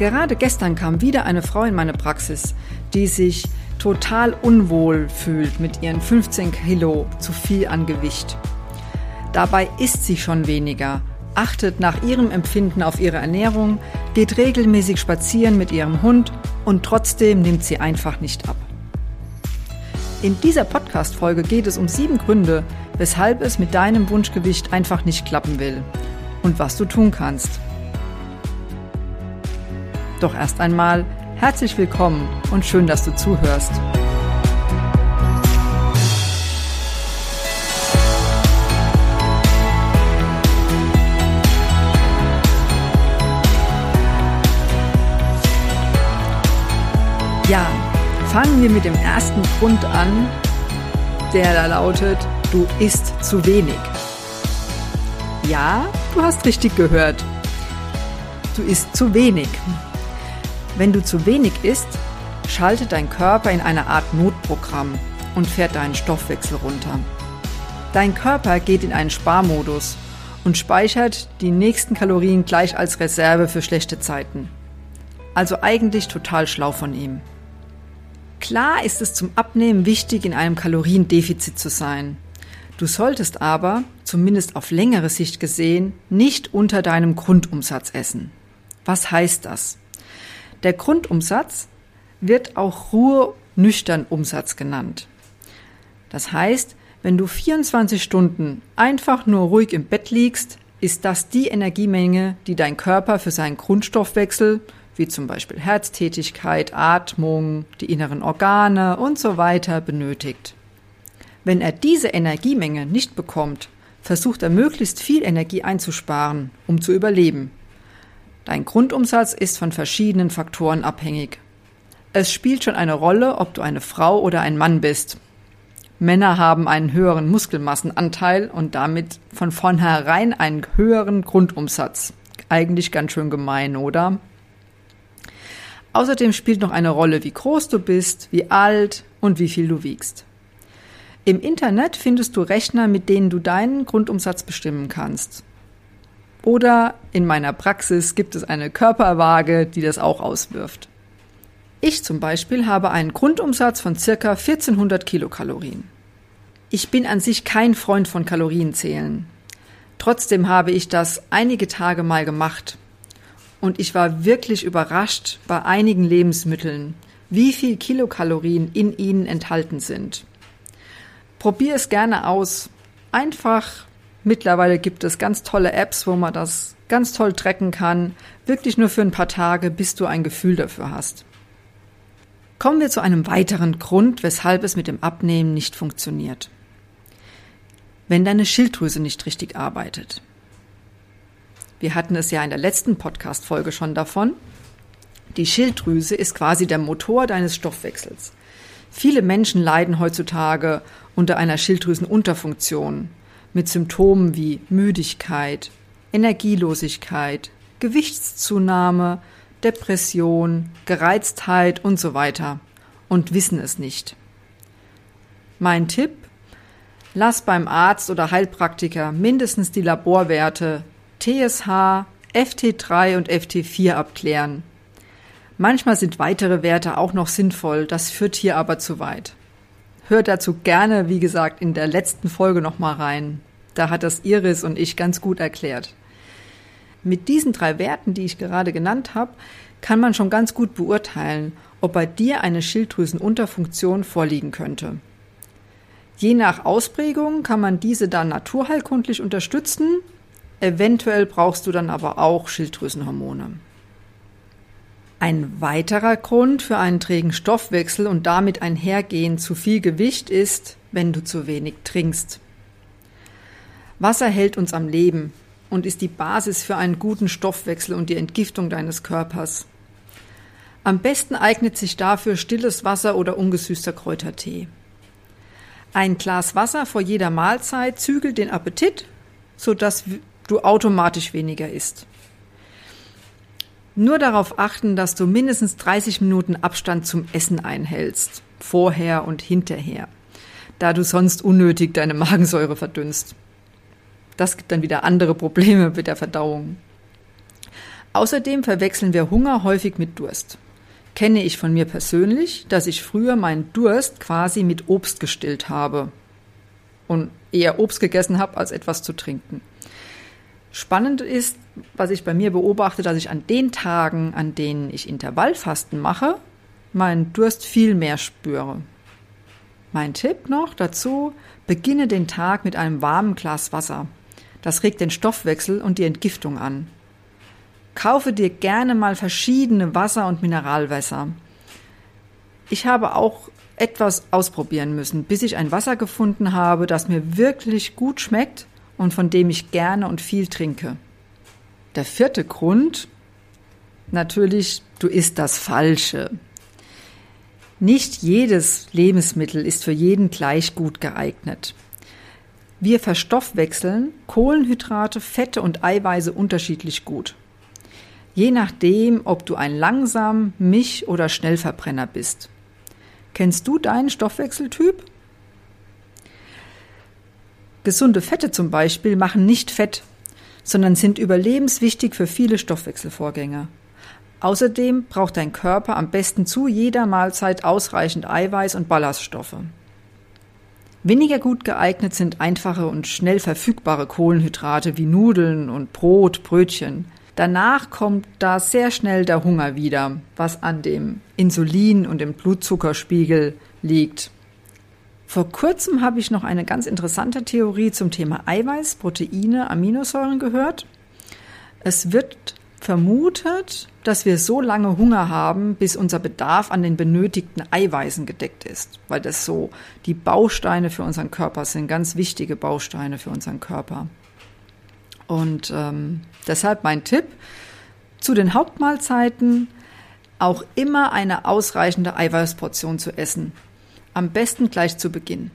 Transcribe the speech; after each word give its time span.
Gerade 0.00 0.34
gestern 0.34 0.76
kam 0.76 1.02
wieder 1.02 1.26
eine 1.26 1.42
Frau 1.42 1.64
in 1.64 1.74
meine 1.74 1.92
Praxis, 1.92 2.54
die 2.94 3.06
sich 3.06 3.44
total 3.78 4.32
unwohl 4.32 5.10
fühlt 5.10 5.60
mit 5.60 5.82
ihren 5.82 6.00
15 6.00 6.52
Kilo 6.52 7.04
zu 7.18 7.32
viel 7.32 7.68
an 7.68 7.84
Gewicht. 7.84 8.38
Dabei 9.34 9.68
isst 9.78 10.06
sie 10.06 10.16
schon 10.16 10.46
weniger, 10.46 11.02
achtet 11.34 11.80
nach 11.80 12.02
ihrem 12.02 12.30
Empfinden 12.30 12.82
auf 12.82 12.98
ihre 12.98 13.18
Ernährung, 13.18 13.78
geht 14.14 14.38
regelmäßig 14.38 14.98
spazieren 14.98 15.58
mit 15.58 15.70
ihrem 15.70 16.00
Hund 16.00 16.32
und 16.64 16.82
trotzdem 16.82 17.42
nimmt 17.42 17.62
sie 17.62 17.78
einfach 17.78 18.22
nicht 18.22 18.48
ab. 18.48 18.56
In 20.22 20.40
dieser 20.40 20.64
Podcast-Folge 20.64 21.42
geht 21.42 21.66
es 21.66 21.76
um 21.76 21.88
sieben 21.88 22.16
Gründe, 22.16 22.64
weshalb 22.96 23.42
es 23.42 23.58
mit 23.58 23.74
deinem 23.74 24.08
Wunschgewicht 24.08 24.72
einfach 24.72 25.04
nicht 25.04 25.26
klappen 25.26 25.60
will 25.60 25.82
und 26.42 26.58
was 26.58 26.78
du 26.78 26.86
tun 26.86 27.10
kannst. 27.10 27.60
Doch 30.20 30.34
erst 30.34 30.60
einmal 30.60 31.06
herzlich 31.36 31.78
willkommen 31.78 32.28
und 32.50 32.62
schön, 32.62 32.86
dass 32.86 33.06
du 33.06 33.16
zuhörst. 33.16 33.72
Ja, 47.48 47.66
fangen 48.26 48.60
wir 48.60 48.68
mit 48.68 48.84
dem 48.84 48.94
ersten 48.96 49.40
Grund 49.58 49.82
an, 49.86 50.28
der 51.32 51.54
da 51.54 51.64
lautet, 51.64 52.18
du 52.52 52.66
isst 52.78 53.24
zu 53.24 53.44
wenig. 53.46 53.74
Ja, 55.48 55.86
du 56.14 56.20
hast 56.22 56.44
richtig 56.44 56.76
gehört. 56.76 57.24
Du 58.54 58.62
isst 58.62 58.94
zu 58.94 59.14
wenig. 59.14 59.48
Wenn 60.76 60.92
du 60.92 61.02
zu 61.02 61.26
wenig 61.26 61.52
isst, 61.62 61.88
schaltet 62.48 62.92
dein 62.92 63.10
Körper 63.10 63.50
in 63.50 63.60
eine 63.60 63.86
Art 63.86 64.14
Notprogramm 64.14 64.98
und 65.34 65.46
fährt 65.46 65.74
deinen 65.74 65.94
Stoffwechsel 65.94 66.58
runter. 66.58 66.98
Dein 67.92 68.14
Körper 68.14 68.60
geht 68.60 68.84
in 68.84 68.92
einen 68.92 69.10
Sparmodus 69.10 69.96
und 70.44 70.56
speichert 70.56 71.28
die 71.40 71.50
nächsten 71.50 71.94
Kalorien 71.94 72.44
gleich 72.44 72.76
als 72.76 73.00
Reserve 73.00 73.48
für 73.48 73.62
schlechte 73.62 73.98
Zeiten. 73.98 74.48
Also 75.34 75.62
eigentlich 75.62 76.08
total 76.08 76.46
schlau 76.46 76.72
von 76.72 76.94
ihm. 76.94 77.20
Klar 78.40 78.84
ist 78.84 79.02
es 79.02 79.12
zum 79.12 79.30
Abnehmen 79.36 79.86
wichtig, 79.86 80.24
in 80.24 80.34
einem 80.34 80.54
Kaloriendefizit 80.54 81.58
zu 81.58 81.68
sein. 81.68 82.16
Du 82.78 82.86
solltest 82.86 83.42
aber, 83.42 83.84
zumindest 84.04 84.56
auf 84.56 84.70
längere 84.70 85.10
Sicht 85.10 85.38
gesehen, 85.38 85.92
nicht 86.08 86.54
unter 86.54 86.80
deinem 86.80 87.14
Grundumsatz 87.14 87.90
essen. 87.92 88.30
Was 88.86 89.10
heißt 89.10 89.44
das? 89.44 89.76
Der 90.62 90.72
Grundumsatz 90.72 91.68
wird 92.20 92.56
auch 92.56 92.92
Ruhe-Nüchtern-Umsatz 92.92 94.56
genannt. 94.56 95.08
Das 96.10 96.32
heißt, 96.32 96.76
wenn 97.02 97.16
du 97.16 97.26
24 97.26 98.02
Stunden 98.02 98.60
einfach 98.76 99.26
nur 99.26 99.48
ruhig 99.48 99.72
im 99.72 99.84
Bett 99.84 100.10
liegst, 100.10 100.58
ist 100.80 101.04
das 101.04 101.28
die 101.28 101.48
Energiemenge, 101.48 102.36
die 102.46 102.56
dein 102.56 102.76
Körper 102.76 103.18
für 103.18 103.30
seinen 103.30 103.56
Grundstoffwechsel 103.56 104.60
wie 104.96 105.08
zum 105.08 105.26
Beispiel 105.26 105.58
Herztätigkeit, 105.58 106.74
Atmung, 106.74 107.64
die 107.80 107.86
inneren 107.86 108.22
Organe 108.22 108.98
und 108.98 109.18
so 109.18 109.38
weiter 109.38 109.80
benötigt. 109.80 110.54
Wenn 111.42 111.62
er 111.62 111.72
diese 111.72 112.08
Energiemenge 112.08 112.84
nicht 112.84 113.16
bekommt, 113.16 113.70
versucht 114.02 114.42
er 114.42 114.50
möglichst 114.50 115.00
viel 115.00 115.22
Energie 115.22 115.62
einzusparen, 115.62 116.50
um 116.66 116.82
zu 116.82 116.92
überleben. 116.92 117.50
Dein 118.44 118.64
Grundumsatz 118.64 119.34
ist 119.34 119.58
von 119.58 119.72
verschiedenen 119.72 120.30
Faktoren 120.30 120.84
abhängig. 120.84 121.38
Es 122.12 122.32
spielt 122.32 122.64
schon 122.64 122.74
eine 122.74 122.94
Rolle, 122.94 123.36
ob 123.38 123.54
du 123.54 123.62
eine 123.62 123.80
Frau 123.80 124.20
oder 124.20 124.40
ein 124.40 124.56
Mann 124.58 124.80
bist. 124.80 125.18
Männer 125.98 126.38
haben 126.38 126.66
einen 126.66 126.92
höheren 126.92 127.28
Muskelmassenanteil 127.28 128.48
und 128.48 128.74
damit 128.74 129.20
von 129.32 129.52
vornherein 129.52 130.32
einen 130.32 130.66
höheren 130.76 131.22
Grundumsatz. 131.22 132.14
Eigentlich 132.48 132.90
ganz 132.90 133.12
schön 133.12 133.30
gemein, 133.30 133.76
oder? 133.76 134.18
Außerdem 135.92 136.32
spielt 136.32 136.60
noch 136.60 136.70
eine 136.70 136.90
Rolle, 136.90 137.22
wie 137.22 137.32
groß 137.32 137.68
du 137.68 137.78
bist, 137.78 138.28
wie 138.30 138.50
alt 138.50 139.04
und 139.20 139.38
wie 139.38 139.48
viel 139.48 139.68
du 139.68 139.82
wiegst. 139.82 140.24
Im 141.24 141.40
Internet 141.40 141.96
findest 141.96 142.36
du 142.36 142.42
Rechner, 142.42 142.88
mit 142.88 143.08
denen 143.08 143.28
du 143.28 143.38
deinen 143.38 143.84
Grundumsatz 143.84 144.42
bestimmen 144.42 144.88
kannst. 144.88 145.44
Oder 146.42 146.94
in 147.12 147.26
meiner 147.26 147.52
Praxis 147.52 148.14
gibt 148.14 148.34
es 148.34 148.44
eine 148.44 148.70
Körperwaage, 148.70 149.66
die 149.66 149.82
das 149.82 149.98
auch 149.98 150.20
auswirft. 150.20 150.88
Ich 151.82 152.04
zum 152.04 152.20
Beispiel 152.20 152.66
habe 152.66 152.90
einen 152.90 153.12
Grundumsatz 153.12 153.80
von 153.80 153.96
circa 153.96 154.32
1400 154.32 155.06
Kilokalorien. 155.06 155.84
Ich 156.70 156.90
bin 156.90 157.06
an 157.06 157.20
sich 157.20 157.44
kein 157.44 157.74
Freund 157.74 158.06
von 158.06 158.24
Kalorienzählen. 158.24 159.26
Trotzdem 159.98 160.48
habe 160.48 160.70
ich 160.70 160.88
das 160.88 161.22
einige 161.30 161.68
Tage 161.68 162.02
mal 162.02 162.24
gemacht 162.24 162.78
und 163.60 163.78
ich 163.78 163.94
war 163.94 164.24
wirklich 164.24 164.64
überrascht 164.64 165.38
bei 165.46 165.62
einigen 165.62 166.04
Lebensmitteln, 166.04 166.94
wie 167.28 167.52
viel 167.52 167.76
Kilokalorien 167.76 168.70
in 168.72 168.96
ihnen 168.96 169.26
enthalten 169.26 169.80
sind. 169.80 170.24
Probier 171.38 171.74
es 171.74 171.88
gerne 171.88 172.26
aus. 172.26 172.70
Einfach. 173.12 173.86
Mittlerweile 174.22 174.78
gibt 174.78 175.02
es 175.04 175.18
ganz 175.18 175.42
tolle 175.42 175.72
Apps, 175.72 176.06
wo 176.06 176.14
man 176.14 176.32
das 176.32 176.76
ganz 176.88 177.12
toll 177.12 177.32
tracken 177.32 177.70
kann. 177.70 178.14
Wirklich 178.44 178.76
nur 178.76 178.88
für 178.88 179.00
ein 179.00 179.12
paar 179.12 179.28
Tage, 179.28 179.70
bis 179.70 179.94
du 179.94 180.06
ein 180.06 180.22
Gefühl 180.22 180.56
dafür 180.56 180.90
hast. 180.90 181.24
Kommen 182.58 182.80
wir 182.80 182.90
zu 182.90 183.00
einem 183.00 183.26
weiteren 183.26 183.78
Grund, 183.78 184.22
weshalb 184.22 184.64
es 184.64 184.76
mit 184.76 184.86
dem 184.86 185.02
Abnehmen 185.02 185.54
nicht 185.54 185.74
funktioniert. 185.74 186.50
Wenn 188.08 188.24
deine 188.24 188.44
Schilddrüse 188.44 189.00
nicht 189.00 189.24
richtig 189.24 189.56
arbeitet. 189.56 190.20
Wir 191.78 191.94
hatten 191.94 192.16
es 192.16 192.30
ja 192.30 192.44
in 192.44 192.50
der 192.50 192.58
letzten 192.58 192.96
Podcast-Folge 192.96 193.72
schon 193.72 193.94
davon. 193.94 194.34
Die 195.38 195.46
Schilddrüse 195.46 196.14
ist 196.14 196.34
quasi 196.34 196.66
der 196.66 196.76
Motor 196.76 197.26
deines 197.26 197.54
Stoffwechsels. 197.54 198.32
Viele 198.90 199.22
Menschen 199.22 199.62
leiden 199.62 199.98
heutzutage 199.98 200.82
unter 201.14 201.38
einer 201.38 201.56
Schilddrüsenunterfunktion 201.56 203.08
mit 203.52 203.68
Symptomen 203.68 204.36
wie 204.36 204.60
Müdigkeit, 204.68 205.70
Energielosigkeit, 206.12 207.50
Gewichtszunahme, 207.80 209.20
Depression, 209.62 210.70
Gereiztheit 210.86 211.84
und 211.84 211.98
so 212.00 212.14
weiter 212.14 212.60
und 213.08 213.34
wissen 213.34 213.58
es 213.58 213.78
nicht. 213.78 214.16
Mein 215.58 215.88
Tipp, 215.88 216.12
lass 217.14 217.42
beim 217.42 217.68
Arzt 217.68 218.08
oder 218.10 218.30
Heilpraktiker 218.30 219.12
mindestens 219.12 219.70
die 219.72 219.82
Laborwerte 219.82 220.82
TSH, 221.18 222.06
FT3 222.34 223.16
und 223.16 223.28
FT4 223.28 223.92
abklären. 223.92 224.62
Manchmal 225.58 225.96
sind 225.96 226.18
weitere 226.18 226.62
Werte 226.62 226.96
auch 226.96 227.12
noch 227.12 227.28
sinnvoll, 227.28 227.86
das 227.86 228.10
führt 228.10 228.36
hier 228.36 228.56
aber 228.56 228.78
zu 228.78 228.98
weit. 228.98 229.34
Hört 230.10 230.28
dazu 230.28 230.58
gerne, 230.62 231.08
wie 231.08 231.20
gesagt, 231.20 231.62
in 231.62 231.72
der 231.72 231.86
letzten 231.86 232.28
Folge 232.28 232.60
nochmal 232.60 232.96
rein. 232.96 233.40
Da 233.72 233.88
hat 233.88 234.02
das 234.02 234.20
Iris 234.24 234.64
und 234.64 234.78
ich 234.78 234.96
ganz 234.96 235.22
gut 235.22 235.40
erklärt. 235.40 235.94
Mit 237.02 237.28
diesen 237.28 237.52
drei 237.52 237.78
Werten, 237.78 238.12
die 238.12 238.26
ich 238.26 238.36
gerade 238.36 238.74
genannt 238.74 239.14
habe, 239.14 239.32
kann 239.80 240.00
man 240.00 240.12
schon 240.12 240.28
ganz 240.28 240.52
gut 240.52 240.74
beurteilen, 240.74 241.52
ob 241.80 241.94
bei 241.94 242.04
dir 242.04 242.42
eine 242.42 242.60
Schilddrüsenunterfunktion 242.60 244.04
vorliegen 244.04 244.50
könnte. 244.50 244.98
Je 246.18 246.34
nach 246.34 246.66
Ausprägung 246.66 247.42
kann 247.42 247.60
man 247.60 247.80
diese 247.80 248.08
dann 248.08 248.28
naturheilkundlich 248.28 249.22
unterstützen 249.22 250.02
Eventuell 250.60 251.24
brauchst 251.24 251.66
du 251.66 251.72
dann 251.72 251.88
aber 251.88 252.18
auch 252.18 252.48
Schilddrüsenhormone. 252.48 253.52
Ein 255.20 255.60
weiterer 255.60 256.16
Grund 256.16 256.62
für 256.62 256.78
einen 256.78 256.98
trägen 256.98 257.32
Stoffwechsel 257.32 258.06
und 258.06 258.24
damit 258.26 258.62
einhergehend 258.62 259.38
zu 259.38 259.54
viel 259.54 259.82
Gewicht 259.82 260.30
ist, 260.30 260.78
wenn 260.92 261.12
du 261.12 261.22
zu 261.22 261.46
wenig 261.46 261.74
trinkst. 261.84 262.40
Wasser 263.98 264.28
hält 264.28 264.56
uns 264.56 264.72
am 264.72 264.88
Leben 264.88 265.34
und 265.68 265.84
ist 265.84 266.00
die 266.00 266.08
Basis 266.08 266.62
für 266.62 266.76
einen 266.76 266.98
guten 266.98 267.28
Stoffwechsel 267.28 267.94
und 267.94 268.08
die 268.08 268.16
Entgiftung 268.16 268.70
deines 268.70 269.02
Körpers. 269.02 269.66
Am 270.84 271.00
besten 271.00 271.34
eignet 271.34 271.76
sich 271.76 271.98
dafür 271.98 272.36
stilles 272.36 272.82
Wasser 272.84 273.14
oder 273.14 273.36
ungesüßter 273.36 273.92
Kräutertee. 273.92 274.68
Ein 275.92 276.16
Glas 276.16 276.54
Wasser 276.54 276.86
vor 276.86 277.02
jeder 277.02 277.28
Mahlzeit 277.28 278.00
zügelt 278.00 278.38
den 278.38 278.48
Appetit, 278.48 279.04
sodass 279.58 280.04
du 280.48 280.60
automatisch 280.60 281.34
weniger 281.34 281.68
isst. 281.68 282.06
Nur 283.96 284.18
darauf 284.18 284.58
achten, 284.58 284.96
dass 284.96 285.14
du 285.14 285.26
mindestens 285.26 285.76
30 285.76 286.20
Minuten 286.20 286.56
Abstand 286.56 287.06
zum 287.06 287.26
Essen 287.32 287.60
einhältst, 287.60 288.42
vorher 288.60 289.26
und 289.26 289.42
hinterher, 289.42 290.08
da 290.78 290.92
du 290.92 291.02
sonst 291.02 291.42
unnötig 291.42 291.92
deine 291.92 292.14
Magensäure 292.14 292.76
verdünnst. 292.76 293.34
Das 294.36 294.56
gibt 294.56 294.72
dann 294.72 294.82
wieder 294.82 295.04
andere 295.04 295.34
Probleme 295.34 295.90
mit 295.90 296.06
der 296.06 296.16
Verdauung. 296.16 296.76
Außerdem 298.12 298.64
verwechseln 298.64 299.12
wir 299.12 299.30
Hunger 299.30 299.62
häufig 299.64 299.98
mit 299.98 300.18
Durst. 300.18 300.58
Kenne 301.14 301.42
ich 301.42 301.58
von 301.58 301.72
mir 301.72 301.84
persönlich, 301.84 302.66
dass 302.68 302.86
ich 302.86 303.02
früher 303.02 303.36
meinen 303.36 303.72
Durst 303.72 304.20
quasi 304.20 304.62
mit 304.62 304.88
Obst 304.88 305.20
gestillt 305.20 305.68
habe 305.68 306.10
und 307.08 307.30
eher 307.52 307.78
Obst 307.78 308.00
gegessen 308.00 308.38
habe, 308.38 308.56
als 308.56 308.70
etwas 308.70 309.02
zu 309.02 309.12
trinken. 309.12 309.60
Spannend 310.72 311.20
ist, 311.20 311.56
was 311.94 312.10
ich 312.10 312.24
bei 312.24 312.34
mir 312.34 312.52
beobachte, 312.52 313.02
dass 313.02 313.16
ich 313.16 313.30
an 313.30 313.46
den 313.48 313.72
Tagen, 313.72 314.34
an 314.34 314.54
denen 314.54 314.90
ich 314.92 315.08
Intervallfasten 315.08 316.00
mache, 316.00 316.36
meinen 316.92 317.32
Durst 317.32 317.64
viel 317.64 317.94
mehr 317.94 318.18
spüre. 318.18 318.80
Mein 319.92 320.14
Tipp 320.14 320.48
noch 320.48 320.74
dazu, 320.74 321.32
beginne 321.66 322.06
den 322.06 322.28
Tag 322.28 322.64
mit 322.64 322.76
einem 322.76 323.02
warmen 323.02 323.34
Glas 323.34 323.72
Wasser. 323.72 324.06
Das 324.62 324.82
regt 324.82 325.00
den 325.00 325.10
Stoffwechsel 325.10 325.80
und 325.80 325.98
die 325.98 326.04
Entgiftung 326.04 326.58
an. 326.58 326.86
Kaufe 327.96 328.32
dir 328.32 328.50
gerne 328.50 328.94
mal 328.94 329.16
verschiedene 329.16 329.94
Wasser- 329.94 330.28
und 330.28 330.42
Mineralwässer. 330.42 331.28
Ich 332.68 332.86
habe 332.86 333.16
auch 333.16 333.48
etwas 333.76 334.24
ausprobieren 334.30 334.94
müssen, 334.94 335.24
bis 335.24 335.42
ich 335.42 335.56
ein 335.56 335.72
Wasser 335.72 335.96
gefunden 335.96 336.52
habe, 336.52 336.86
das 336.86 337.08
mir 337.08 337.36
wirklich 337.36 337.96
gut 337.96 338.20
schmeckt 338.20 338.66
und 339.00 339.14
von 339.14 339.30
dem 339.30 339.48
ich 339.48 339.70
gerne 339.70 340.06
und 340.06 340.20
viel 340.20 340.46
trinke. 340.46 340.98
Der 341.94 342.04
vierte 342.04 342.44
Grund, 342.44 343.08
natürlich, 344.10 344.82
du 344.98 345.08
isst 345.08 345.38
das 345.38 345.56
Falsche. 345.56 346.30
Nicht 347.78 348.22
jedes 348.22 348.88
Lebensmittel 348.92 349.64
ist 349.64 349.84
für 349.84 349.90
jeden 349.90 350.28
gleich 350.28 350.74
gut 350.74 351.00
geeignet. 351.00 351.74
Wir 352.78 353.00
verstoffwechseln 353.00 354.12
Kohlenhydrate, 354.26 355.22
Fette 355.22 355.62
und 355.62 355.82
Eiweiße 355.82 356.30
unterschiedlich 356.30 357.06
gut. 357.06 357.36
Je 358.34 358.50
nachdem, 358.50 359.22
ob 359.24 359.46
du 359.46 359.54
ein 359.54 359.78
langsam, 359.78 360.52
Mich- 360.58 361.08
oder 361.08 361.30
Schnellverbrenner 361.30 362.06
bist. 362.06 362.50
Kennst 363.32 363.66
du 363.66 363.78
deinen 363.78 364.10
Stoffwechseltyp? 364.10 365.09
Gesunde 367.82 368.20
Fette 368.20 368.50
zum 368.50 368.70
Beispiel 368.70 369.16
machen 369.16 369.46
nicht 369.46 369.70
Fett, 369.70 370.02
sondern 370.62 370.96
sind 370.96 371.18
überlebenswichtig 371.18 372.14
für 372.14 372.26
viele 372.26 372.58
Stoffwechselvorgänge. 372.58 373.68
Außerdem 374.40 375.04
braucht 375.04 375.36
dein 375.36 375.52
Körper 375.52 375.96
am 375.96 376.10
besten 376.10 376.46
zu 376.46 376.66
jeder 376.66 377.06
Mahlzeit 377.06 377.64
ausreichend 377.64 378.28
Eiweiß 378.28 378.74
und 378.74 378.88
Ballaststoffe. 378.88 379.56
Weniger 381.02 381.38
gut 381.38 381.64
geeignet 381.64 382.14
sind 382.14 382.42
einfache 382.42 382.86
und 382.86 383.06
schnell 383.06 383.40
verfügbare 383.40 384.06
Kohlenhydrate 384.06 384.98
wie 384.98 385.06
Nudeln 385.06 385.70
und 385.70 385.94
Brot, 385.94 386.42
Brötchen. 386.42 387.06
Danach 387.36 387.88
kommt 387.88 388.28
da 388.38 388.60
sehr 388.60 388.90
schnell 388.90 389.24
der 389.24 389.42
Hunger 389.42 389.76
wieder, 389.76 390.20
was 390.36 390.62
an 390.62 390.82
dem 390.82 391.22
Insulin 391.36 392.06
und 392.06 392.20
dem 392.20 392.34
Blutzuckerspiegel 392.34 393.54
liegt. 393.80 394.30
Vor 395.30 395.48
kurzem 395.48 396.00
habe 396.00 396.18
ich 396.18 396.32
noch 396.32 396.42
eine 396.42 396.64
ganz 396.64 396.86
interessante 396.86 397.44
Theorie 397.44 397.92
zum 397.92 398.10
Thema 398.10 398.40
Eiweiß, 398.46 398.96
Proteine, 398.96 399.70
Aminosäuren 399.70 400.40
gehört. 400.40 400.88
Es 401.78 402.10
wird 402.10 402.56
vermutet, 402.80 403.86
dass 404.02 404.24
wir 404.24 404.38
so 404.38 404.60
lange 404.60 404.96
Hunger 404.96 405.28
haben, 405.28 405.76
bis 405.76 405.94
unser 405.94 406.18
Bedarf 406.18 406.72
an 406.72 406.82
den 406.82 406.96
benötigten 406.96 407.62
Eiweißen 407.70 408.26
gedeckt 408.26 408.64
ist, 408.64 408.98
weil 409.06 409.20
das 409.20 409.44
so 409.44 409.70
die 410.04 410.14
Bausteine 410.14 410.90
für 410.90 411.04
unseren 411.04 411.30
Körper 411.30 411.64
sind, 411.64 411.86
ganz 411.86 412.16
wichtige 412.16 412.56
Bausteine 412.56 413.16
für 413.16 413.30
unseren 413.30 413.60
Körper. 413.60 414.08
Und 415.28 415.72
ähm, 415.72 416.22
deshalb 416.48 416.82
mein 416.82 417.04
Tipp 417.04 417.26
zu 418.18 418.34
den 418.34 418.52
Hauptmahlzeiten 418.52 419.68
auch 420.40 420.64
immer 420.74 421.12
eine 421.12 421.44
ausreichende 421.44 422.16
Eiweißportion 422.16 422.98
zu 422.98 423.16
essen. 423.16 423.52
Am 424.12 424.30
besten 424.30 424.70
gleich 424.70 424.98
zu 424.98 425.10
Beginn. 425.10 425.50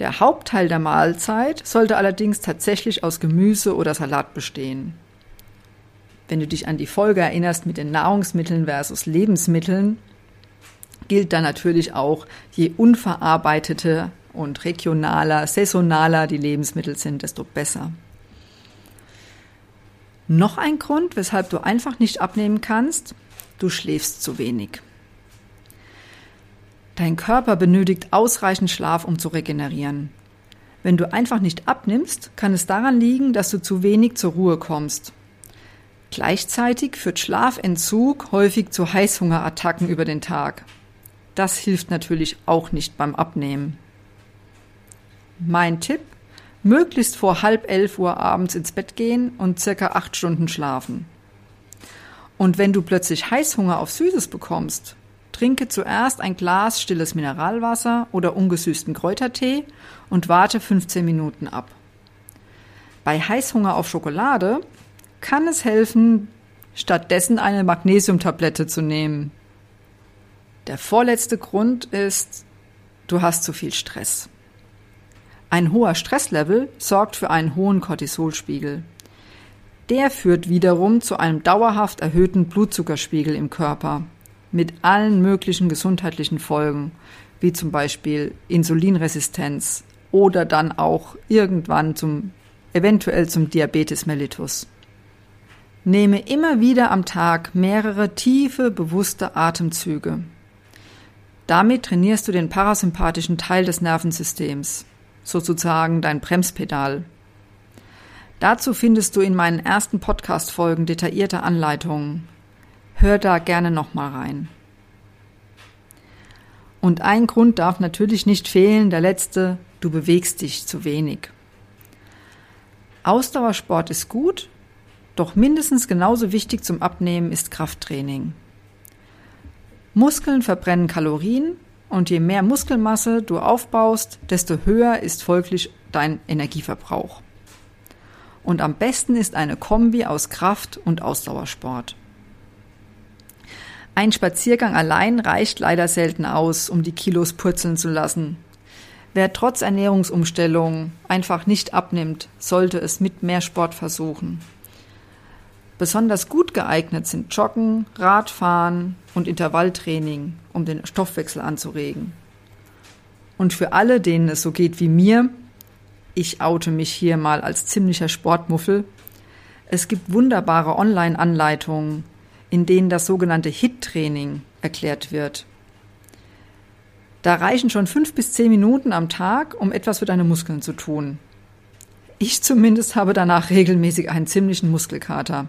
Der 0.00 0.18
Hauptteil 0.18 0.68
der 0.68 0.80
Mahlzeit 0.80 1.64
sollte 1.64 1.96
allerdings 1.96 2.40
tatsächlich 2.40 3.04
aus 3.04 3.20
Gemüse 3.20 3.76
oder 3.76 3.94
Salat 3.94 4.34
bestehen. 4.34 4.94
Wenn 6.28 6.40
du 6.40 6.48
dich 6.48 6.66
an 6.66 6.78
die 6.78 6.86
Folge 6.86 7.20
erinnerst 7.20 7.64
mit 7.64 7.76
den 7.76 7.92
Nahrungsmitteln 7.92 8.64
versus 8.64 9.06
Lebensmitteln, 9.06 9.98
gilt 11.06 11.32
da 11.32 11.40
natürlich 11.40 11.92
auch, 11.92 12.26
je 12.52 12.72
unverarbeitete 12.76 14.10
und 14.32 14.64
regionaler, 14.64 15.46
saisonaler 15.46 16.26
die 16.26 16.38
Lebensmittel 16.38 16.96
sind, 16.96 17.22
desto 17.22 17.44
besser. 17.44 17.92
Noch 20.26 20.58
ein 20.58 20.78
Grund, 20.78 21.16
weshalb 21.16 21.50
du 21.50 21.58
einfach 21.58 21.98
nicht 21.98 22.20
abnehmen 22.20 22.60
kannst, 22.62 23.14
du 23.58 23.68
schläfst 23.68 24.22
zu 24.22 24.38
wenig. 24.38 24.80
Dein 26.96 27.16
Körper 27.16 27.56
benötigt 27.56 28.08
ausreichend 28.12 28.70
Schlaf, 28.70 29.04
um 29.04 29.18
zu 29.18 29.28
regenerieren. 29.28 30.10
Wenn 30.84 30.96
du 30.96 31.12
einfach 31.12 31.40
nicht 31.40 31.66
abnimmst, 31.66 32.30
kann 32.36 32.52
es 32.52 32.66
daran 32.66 33.00
liegen, 33.00 33.32
dass 33.32 33.50
du 33.50 33.60
zu 33.60 33.82
wenig 33.82 34.16
zur 34.16 34.32
Ruhe 34.32 34.58
kommst. 34.58 35.12
Gleichzeitig 36.10 36.96
führt 36.96 37.18
Schlafentzug 37.18 38.30
häufig 38.30 38.70
zu 38.70 38.92
Heißhungerattacken 38.92 39.88
über 39.88 40.04
den 40.04 40.20
Tag. 40.20 40.64
Das 41.34 41.58
hilft 41.58 41.90
natürlich 41.90 42.36
auch 42.46 42.70
nicht 42.70 42.96
beim 42.96 43.16
Abnehmen. 43.16 43.78
Mein 45.40 45.80
Tipp, 45.80 46.02
möglichst 46.62 47.16
vor 47.16 47.42
halb 47.42 47.68
elf 47.68 47.98
Uhr 47.98 48.18
abends 48.18 48.54
ins 48.54 48.70
Bett 48.70 48.94
gehen 48.94 49.32
und 49.38 49.58
circa 49.58 49.88
acht 49.88 50.16
Stunden 50.16 50.46
schlafen. 50.46 51.06
Und 52.38 52.58
wenn 52.58 52.72
du 52.72 52.82
plötzlich 52.82 53.30
Heißhunger 53.30 53.78
auf 53.78 53.90
Süßes 53.90 54.28
bekommst, 54.28 54.94
Trinke 55.34 55.66
zuerst 55.68 56.20
ein 56.20 56.36
Glas 56.36 56.80
stilles 56.80 57.16
Mineralwasser 57.16 58.06
oder 58.12 58.36
ungesüßten 58.36 58.94
Kräutertee 58.94 59.64
und 60.08 60.28
warte 60.28 60.60
15 60.60 61.04
Minuten 61.04 61.48
ab. 61.48 61.72
Bei 63.02 63.18
Heißhunger 63.18 63.76
auf 63.76 63.88
Schokolade 63.88 64.60
kann 65.20 65.48
es 65.48 65.64
helfen, 65.64 66.28
stattdessen 66.76 67.40
eine 67.40 67.64
Magnesiumtablette 67.64 68.68
zu 68.68 68.80
nehmen. 68.80 69.32
Der 70.68 70.78
vorletzte 70.78 71.36
Grund 71.36 71.86
ist, 71.86 72.44
du 73.08 73.20
hast 73.20 73.42
zu 73.42 73.52
viel 73.52 73.72
Stress. 73.72 74.28
Ein 75.50 75.72
hoher 75.72 75.96
Stresslevel 75.96 76.68
sorgt 76.78 77.16
für 77.16 77.30
einen 77.30 77.56
hohen 77.56 77.80
Cortisolspiegel. 77.80 78.84
Der 79.88 80.10
führt 80.10 80.48
wiederum 80.48 81.00
zu 81.00 81.16
einem 81.18 81.42
dauerhaft 81.42 82.00
erhöhten 82.00 82.46
Blutzuckerspiegel 82.46 83.34
im 83.34 83.50
Körper 83.50 84.04
mit 84.54 84.72
allen 84.82 85.20
möglichen 85.20 85.68
gesundheitlichen 85.68 86.38
Folgen, 86.38 86.92
wie 87.40 87.52
zum 87.52 87.72
Beispiel 87.72 88.34
Insulinresistenz 88.46 89.82
oder 90.12 90.44
dann 90.44 90.70
auch 90.70 91.16
irgendwann 91.28 91.96
zum 91.96 92.30
eventuell 92.72 93.28
zum 93.28 93.50
Diabetes 93.50 94.06
mellitus. 94.06 94.68
Nehme 95.84 96.20
immer 96.20 96.60
wieder 96.60 96.92
am 96.92 97.04
Tag 97.04 97.54
mehrere 97.54 98.14
tiefe, 98.14 98.70
bewusste 98.70 99.36
Atemzüge. 99.36 100.20
Damit 101.48 101.86
trainierst 101.86 102.26
du 102.28 102.32
den 102.32 102.48
parasympathischen 102.48 103.36
Teil 103.36 103.64
des 103.64 103.80
Nervensystems, 103.80 104.86
sozusagen 105.24 106.00
dein 106.00 106.20
Bremspedal. 106.20 107.04
Dazu 108.38 108.72
findest 108.72 109.16
du 109.16 109.20
in 109.20 109.34
meinen 109.34 109.58
ersten 109.58 109.98
Podcast-Folgen 109.98 110.86
detaillierte 110.86 111.42
Anleitungen, 111.42 112.28
Hör 112.94 113.18
da 113.18 113.38
gerne 113.38 113.70
nochmal 113.70 114.10
rein. 114.10 114.48
Und 116.80 117.00
ein 117.00 117.26
Grund 117.26 117.58
darf 117.58 117.80
natürlich 117.80 118.26
nicht 118.26 118.46
fehlen, 118.46 118.90
der 118.90 119.00
letzte, 119.00 119.58
du 119.80 119.90
bewegst 119.90 120.42
dich 120.42 120.66
zu 120.66 120.84
wenig. 120.84 121.30
Ausdauersport 123.02 123.90
ist 123.90 124.08
gut, 124.08 124.48
doch 125.16 125.36
mindestens 125.36 125.88
genauso 125.88 126.32
wichtig 126.32 126.64
zum 126.64 126.82
Abnehmen 126.82 127.32
ist 127.32 127.50
Krafttraining. 127.50 128.32
Muskeln 129.94 130.42
verbrennen 130.42 130.86
Kalorien 130.86 131.56
und 131.88 132.10
je 132.10 132.20
mehr 132.20 132.42
Muskelmasse 132.42 133.22
du 133.22 133.38
aufbaust, 133.38 134.18
desto 134.28 134.58
höher 134.64 135.00
ist 135.00 135.22
folglich 135.22 135.70
dein 135.92 136.18
Energieverbrauch. 136.26 137.22
Und 138.42 138.60
am 138.60 138.74
besten 138.74 139.16
ist 139.16 139.36
eine 139.36 139.56
Kombi 139.56 140.04
aus 140.04 140.28
Kraft 140.28 140.78
und 140.84 141.00
Ausdauersport. 141.00 141.96
Ein 143.96 144.10
Spaziergang 144.10 144.74
allein 144.74 145.20
reicht 145.20 145.60
leider 145.60 145.86
selten 145.86 146.24
aus, 146.24 146.68
um 146.68 146.82
die 146.82 146.92
Kilos 146.92 147.32
purzeln 147.32 147.76
zu 147.76 147.88
lassen. 147.88 148.36
Wer 149.14 149.32
trotz 149.32 149.62
Ernährungsumstellung 149.62 150.90
einfach 151.06 151.46
nicht 151.46 151.72
abnimmt, 151.74 152.28
sollte 152.38 152.78
es 152.78 152.98
mit 152.98 153.22
mehr 153.22 153.40
Sport 153.40 153.74
versuchen. 153.74 154.40
Besonders 155.78 156.28
gut 156.28 156.54
geeignet 156.54 157.06
sind 157.06 157.34
Joggen, 157.34 157.86
Radfahren 157.96 158.96
und 159.14 159.28
Intervalltraining, 159.28 160.34
um 160.52 160.64
den 160.64 160.84
Stoffwechsel 160.86 161.40
anzuregen. 161.42 162.12
Und 163.38 163.52
für 163.52 163.72
alle, 163.72 164.00
denen 164.00 164.28
es 164.28 164.42
so 164.42 164.50
geht 164.50 164.80
wie 164.80 164.88
mir, 164.88 165.30
ich 166.14 166.40
oute 166.40 166.70
mich 166.70 166.92
hier 166.92 167.16
mal 167.16 167.40
als 167.40 167.66
ziemlicher 167.66 168.08
Sportmuffel, 168.08 168.84
Es 169.66 169.88
gibt 169.88 170.12
wunderbare 170.12 170.78
Online-Anleitungen, 170.78 172.04
in 172.54 172.66
denen 172.66 172.88
das 172.88 173.04
sogenannte 173.04 173.48
HIT-Training 173.48 174.42
erklärt 174.62 175.10
wird. 175.10 175.44
Da 177.22 177.34
reichen 177.34 177.68
schon 177.68 177.88
fünf 177.88 178.14
bis 178.14 178.32
zehn 178.32 178.48
Minuten 178.48 178.92
am 178.92 179.08
Tag, 179.08 179.60
um 179.60 179.72
etwas 179.72 179.98
für 179.98 180.04
deine 180.04 180.22
Muskeln 180.22 180.62
zu 180.62 180.72
tun. 180.72 181.18
Ich 182.20 182.44
zumindest 182.44 182.94
habe 182.94 183.12
danach 183.12 183.50
regelmäßig 183.50 184.08
einen 184.08 184.28
ziemlichen 184.28 184.70
Muskelkater. 184.70 185.48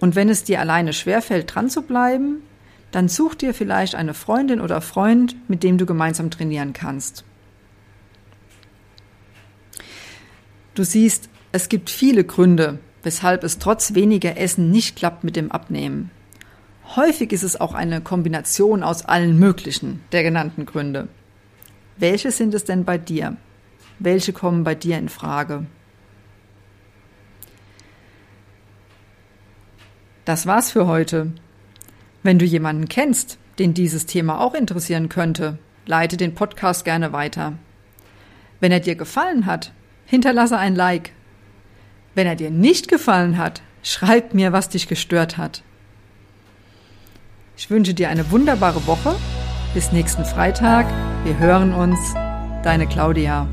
Und 0.00 0.16
wenn 0.16 0.28
es 0.28 0.42
dir 0.42 0.58
alleine 0.58 0.92
schwerfällt, 0.92 1.54
dran 1.54 1.70
zu 1.70 1.82
bleiben, 1.82 2.42
dann 2.90 3.08
such 3.08 3.36
dir 3.36 3.54
vielleicht 3.54 3.94
eine 3.94 4.14
Freundin 4.14 4.60
oder 4.60 4.80
Freund, 4.80 5.36
mit 5.46 5.62
dem 5.62 5.78
du 5.78 5.86
gemeinsam 5.86 6.28
trainieren 6.28 6.72
kannst. 6.72 7.22
Du 10.74 10.82
siehst, 10.82 11.28
es 11.52 11.68
gibt 11.68 11.88
viele 11.88 12.24
Gründe, 12.24 12.80
weshalb 13.04 13.44
es 13.44 13.58
trotz 13.58 13.94
weniger 13.94 14.36
Essen 14.36 14.70
nicht 14.70 14.96
klappt 14.96 15.24
mit 15.24 15.36
dem 15.36 15.52
Abnehmen. 15.52 16.10
Häufig 16.96 17.32
ist 17.32 17.42
es 17.42 17.60
auch 17.60 17.74
eine 17.74 18.00
Kombination 18.00 18.82
aus 18.82 19.04
allen 19.04 19.38
möglichen 19.38 20.02
der 20.12 20.22
genannten 20.22 20.66
Gründe. 20.66 21.08
Welche 21.96 22.30
sind 22.30 22.54
es 22.54 22.64
denn 22.64 22.84
bei 22.84 22.98
dir? 22.98 23.36
Welche 23.98 24.32
kommen 24.32 24.64
bei 24.64 24.74
dir 24.74 24.98
in 24.98 25.08
Frage? 25.08 25.66
Das 30.24 30.46
war's 30.46 30.70
für 30.70 30.86
heute. 30.86 31.32
Wenn 32.22 32.38
du 32.38 32.44
jemanden 32.44 32.88
kennst, 32.88 33.38
den 33.58 33.74
dieses 33.74 34.06
Thema 34.06 34.40
auch 34.40 34.54
interessieren 34.54 35.08
könnte, 35.08 35.58
leite 35.86 36.16
den 36.16 36.34
Podcast 36.34 36.84
gerne 36.84 37.12
weiter. 37.12 37.54
Wenn 38.60 38.72
er 38.72 38.80
dir 38.80 38.94
gefallen 38.94 39.46
hat, 39.46 39.72
hinterlasse 40.06 40.56
ein 40.56 40.74
Like. 40.74 41.12
Wenn 42.14 42.26
er 42.26 42.36
dir 42.36 42.50
nicht 42.50 42.88
gefallen 42.88 43.38
hat, 43.38 43.62
schreib 43.82 44.34
mir, 44.34 44.52
was 44.52 44.68
dich 44.68 44.88
gestört 44.88 45.36
hat. 45.36 45.62
Ich 47.56 47.70
wünsche 47.70 47.94
dir 47.94 48.08
eine 48.08 48.30
wunderbare 48.30 48.86
Woche. 48.86 49.16
Bis 49.74 49.92
nächsten 49.92 50.24
Freitag. 50.24 50.86
Wir 51.24 51.38
hören 51.38 51.72
uns. 51.72 51.98
Deine 52.62 52.86
Claudia. 52.86 53.48